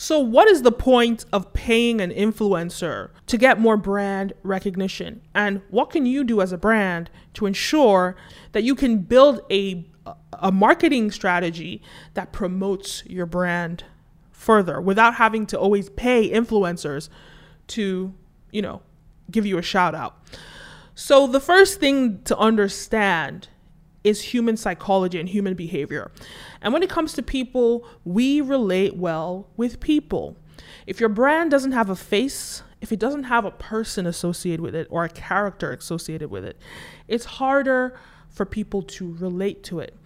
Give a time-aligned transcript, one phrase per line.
[0.00, 5.22] So, what is the point of paying an influencer to get more brand recognition?
[5.34, 8.14] And what can you do as a brand to ensure
[8.52, 9.84] that you can build a,
[10.34, 11.82] a marketing strategy
[12.14, 13.82] that promotes your brand
[14.30, 17.08] further without having to always pay influencers
[17.66, 18.14] to,
[18.52, 18.82] you know,
[19.32, 20.16] give you a shout out?
[20.94, 23.48] So, the first thing to understand
[24.08, 26.10] is human psychology and human behavior.
[26.60, 30.36] And when it comes to people, we relate well with people.
[30.86, 34.74] If your brand doesn't have a face, if it doesn't have a person associated with
[34.74, 36.56] it or a character associated with it,
[37.06, 37.98] it's harder
[38.28, 39.96] for people to relate to it.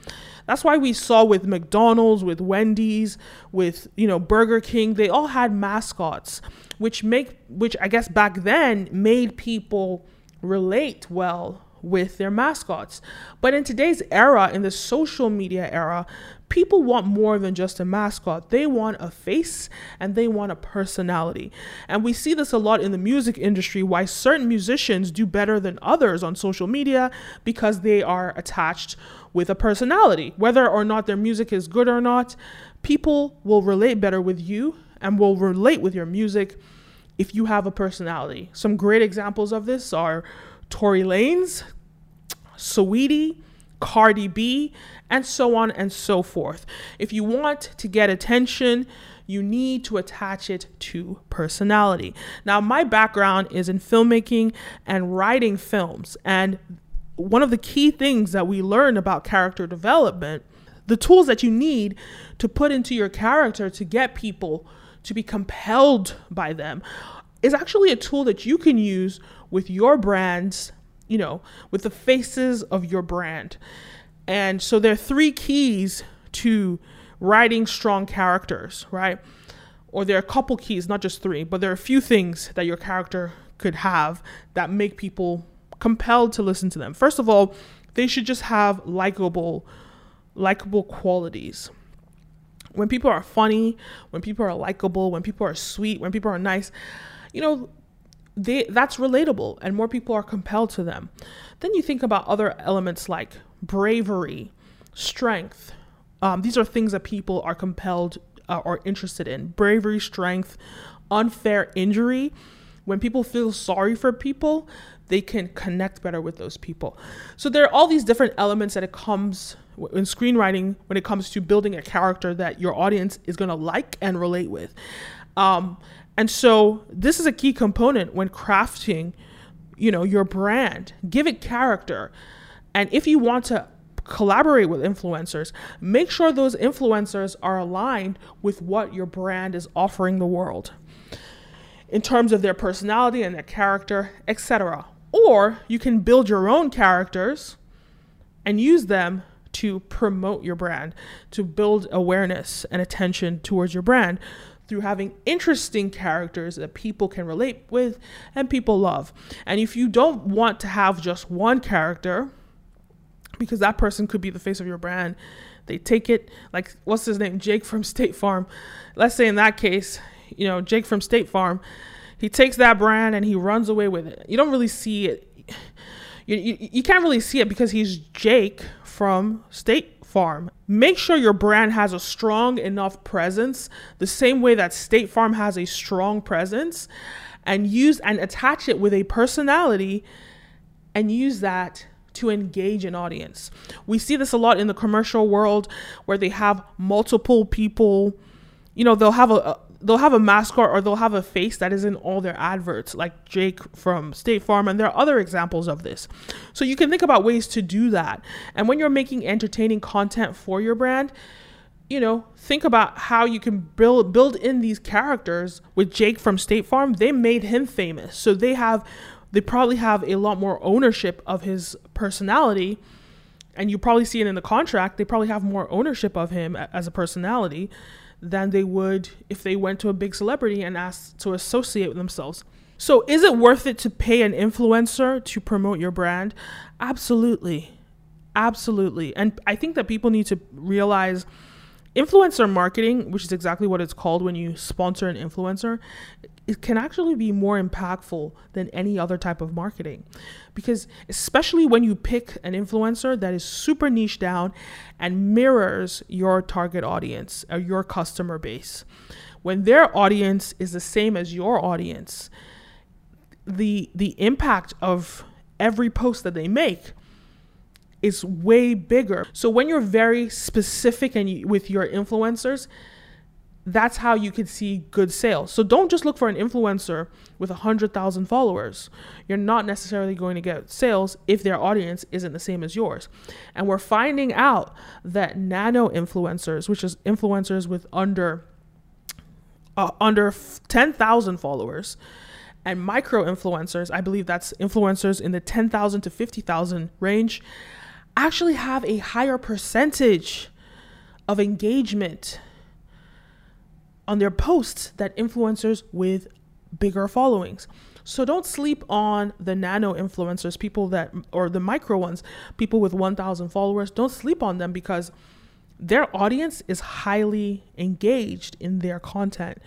[0.46, 3.18] That's why we saw with McDonald's, with Wendy's,
[3.52, 6.40] with you know Burger King, they all had mascots,
[6.78, 10.04] which make which I guess back then made people
[10.40, 13.00] relate well with their mascots.
[13.40, 16.06] But in today's era, in the social media era,
[16.48, 18.50] people want more than just a mascot.
[18.50, 19.68] They want a face
[19.98, 21.50] and they want a personality.
[21.88, 25.58] And we see this a lot in the music industry why certain musicians do better
[25.58, 27.10] than others on social media
[27.42, 28.96] because they are attached
[29.32, 30.34] with a personality.
[30.36, 32.36] Whether or not their music is good or not,
[32.82, 36.58] people will relate better with you and will relate with your music
[37.18, 38.50] if you have a personality.
[38.52, 40.24] Some great examples of this are
[40.70, 41.62] Tory Lanez,
[42.56, 43.36] Saweetie,
[43.80, 44.72] Cardi B,
[45.10, 46.64] and so on and so forth.
[46.98, 48.86] If you want to get attention,
[49.26, 52.14] you need to attach it to personality.
[52.44, 54.52] Now, my background is in filmmaking
[54.86, 56.58] and writing films, and
[57.16, 60.44] one of the key things that we learn about character development,
[60.86, 61.94] the tools that you need
[62.38, 64.66] to put into your character to get people
[65.02, 66.82] to be compelled by them,
[67.42, 70.72] is actually a tool that you can use with your brand's
[71.12, 73.58] you know, with the faces of your brand.
[74.26, 76.78] And so there are three keys to
[77.20, 79.18] writing strong characters, right?
[79.88, 82.50] Or there are a couple keys, not just three, but there are a few things
[82.54, 84.22] that your character could have
[84.54, 85.44] that make people
[85.80, 86.94] compelled to listen to them.
[86.94, 87.54] First of all,
[87.92, 89.66] they should just have likable
[90.34, 91.70] likable qualities.
[92.72, 93.76] When people are funny,
[94.08, 96.72] when people are likable, when people are sweet, when people are nice,
[97.34, 97.68] you know,
[98.36, 101.10] they that's relatable and more people are compelled to them.
[101.60, 104.52] Then you think about other elements like bravery,
[104.94, 105.72] strength.
[106.20, 109.48] Um, these are things that people are compelled uh, or interested in.
[109.48, 110.56] Bravery, strength,
[111.10, 112.32] unfair injury.
[112.84, 114.68] When people feel sorry for people,
[115.08, 116.96] they can connect better with those people.
[117.36, 119.56] So there are all these different elements that it comes
[119.92, 123.54] in screenwriting when it comes to building a character that your audience is going to
[123.54, 124.74] like and relate with.
[125.36, 125.78] Um,
[126.16, 129.12] and so this is a key component when crafting,
[129.76, 130.92] you know, your brand.
[131.08, 132.12] Give it character.
[132.74, 133.68] And if you want to
[134.04, 140.18] collaborate with influencers, make sure those influencers are aligned with what your brand is offering
[140.18, 140.72] the world
[141.88, 144.86] in terms of their personality and their character, etc.
[145.12, 147.56] Or you can build your own characters
[148.44, 149.22] and use them
[149.52, 150.94] to promote your brand,
[151.30, 154.18] to build awareness and attention towards your brand
[154.68, 157.98] through having interesting characters that people can relate with
[158.34, 159.12] and people love.
[159.44, 162.30] And if you don't want to have just one character,
[163.38, 165.16] because that person could be the face of your brand,
[165.66, 168.46] they take it like what's his name, Jake from State Farm.
[168.96, 170.00] Let's say in that case,
[170.36, 171.60] you know, Jake from State Farm,
[172.18, 174.24] he takes that brand and he runs away with it.
[174.28, 175.28] You don't really see it.
[176.26, 180.50] You, you, you can't really see it because he's Jake from State Farm.
[180.68, 185.32] Make sure your brand has a strong enough presence, the same way that State Farm
[185.32, 186.86] has a strong presence,
[187.44, 190.04] and use and attach it with a personality
[190.94, 193.50] and use that to engage an audience.
[193.86, 195.66] We see this a lot in the commercial world
[196.04, 198.14] where they have multiple people,
[198.74, 201.72] you know, they'll have a, they'll have a mascot or they'll have a face that
[201.72, 205.68] is in all their adverts, like Jake from State Farm, and there are other examples
[205.68, 206.08] of this.
[206.52, 208.24] So you can think about ways to do that.
[208.54, 211.12] And when you're making entertaining content for your brand,
[211.88, 216.38] you know, think about how you can build build in these characters with Jake from
[216.38, 216.94] State Farm.
[216.94, 218.16] They made him famous.
[218.16, 218.86] So they have
[219.32, 222.78] they probably have a lot more ownership of his personality
[223.54, 224.96] and you probably see it in the contract.
[224.96, 227.70] They probably have more ownership of him as a personality
[228.22, 231.96] than they would if they went to a big celebrity and asked to associate with
[231.96, 232.44] themselves.
[232.78, 236.34] So, is it worth it to pay an influencer to promote your brand?
[236.80, 237.78] Absolutely.
[238.34, 239.14] Absolutely.
[239.14, 241.26] And I think that people need to realize
[241.94, 245.78] influencer marketing, which is exactly what it's called when you sponsor an influencer,
[246.46, 250.04] it can actually be more impactful than any other type of marketing.
[250.54, 254.52] Because especially when you pick an influencer that is super niche down
[254.98, 258.84] and mirrors your target audience or your customer base.
[259.42, 262.30] when their audience is the same as your audience,
[263.46, 265.24] the the impact of
[265.58, 266.92] every post that they make
[268.02, 269.26] is way bigger.
[269.32, 272.66] So when you're very specific and you, with your influencers,
[273.64, 275.52] that's how you can see good sales.
[275.52, 277.06] So don't just look for an influencer
[277.38, 278.90] with 100,000 followers.
[279.28, 283.08] You're not necessarily going to get sales if their audience isn't the same as yours.
[283.54, 284.74] And we're finding out
[285.04, 288.46] that nano influencers, which is influencers with under
[289.74, 290.34] uh, under
[290.68, 291.96] 10,000 followers,
[292.64, 297.42] and micro influencers, I believe that's influencers in the 10,000 to 50,000 range,
[298.16, 300.48] actually have a higher percentage
[301.28, 302.40] of engagement
[304.06, 306.28] on their posts that influencers with
[306.78, 307.68] bigger followings.
[308.04, 312.22] So don't sleep on the nano influencers, people that, or the micro ones,
[312.56, 313.90] people with 1,000 followers.
[313.90, 315.12] Don't sleep on them because
[315.78, 319.58] their audience is highly engaged in their content.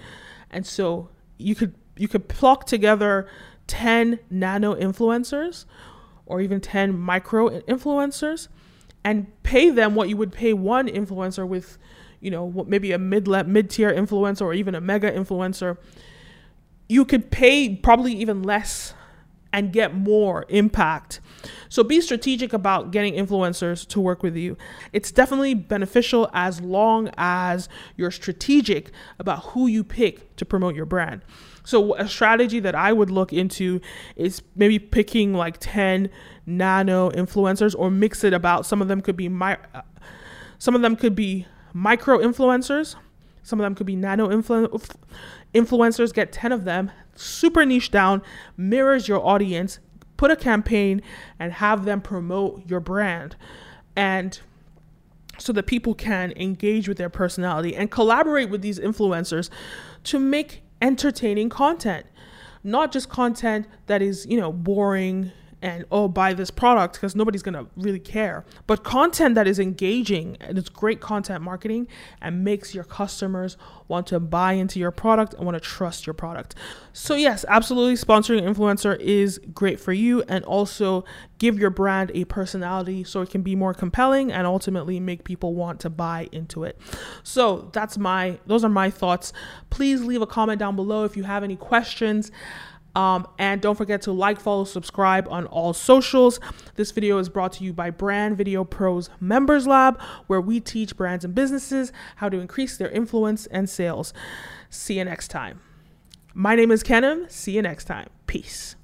[0.50, 3.28] And so you could you could pluck together
[3.68, 5.66] 10 nano influencers
[6.26, 8.48] or even 10 micro influencers
[9.04, 11.78] and pay them what you would pay one influencer with
[12.26, 15.78] you know, maybe a mid mid tier influencer or even a mega influencer,
[16.90, 18.96] you could pay probably even less
[19.54, 21.22] and get more impact.
[21.70, 24.58] So be strategic about getting influencers to work with you.
[24.92, 30.88] It's definitely beneficial as long as you're strategic about who you pick to promote your
[30.88, 31.22] brand.
[31.66, 33.82] So a strategy that I would look into
[34.16, 36.10] is maybe picking like 10
[36.46, 39.82] nano influencers or mix it about some of them could be my uh,
[40.60, 42.96] some of them could be micro influencers.
[43.44, 44.96] Some of them could be nano influ-
[45.54, 46.14] influencers.
[46.14, 48.22] Get 10 of them, super niche down,
[48.58, 49.80] mirrors your audience,
[50.18, 51.02] put a campaign
[51.40, 53.36] and have them promote your brand.
[53.96, 54.40] And
[55.38, 59.50] so that people can engage with their personality and collaborate with these influencers
[60.06, 62.06] to make entertaining content
[62.64, 65.32] not just content that is you know boring
[65.66, 68.46] and oh buy this product because nobody's to really care.
[68.68, 71.88] But content that is engaging and it's great content marketing
[72.22, 73.58] and makes your customers
[73.88, 76.54] want to buy into your product and want to trust your product.
[76.94, 81.04] So yes absolutely sponsoring influencer is great for you and also
[81.40, 85.56] give your brand a personality so it can be more compelling and ultimately make people
[85.56, 86.80] want to buy into it.
[87.24, 89.34] So that's my those are my thoughts.
[89.72, 92.32] Please leave a comment down below if you have any questions
[92.96, 96.40] um, and don't forget to like, follow, subscribe on all socials.
[96.76, 100.96] This video is brought to you by Brand Video Pros Members Lab, where we teach
[100.96, 104.14] brands and businesses how to increase their influence and sales.
[104.70, 105.62] See you next time.
[106.34, 107.30] My name is Kenim.
[107.32, 108.10] See you next time.
[108.28, 108.76] Peace.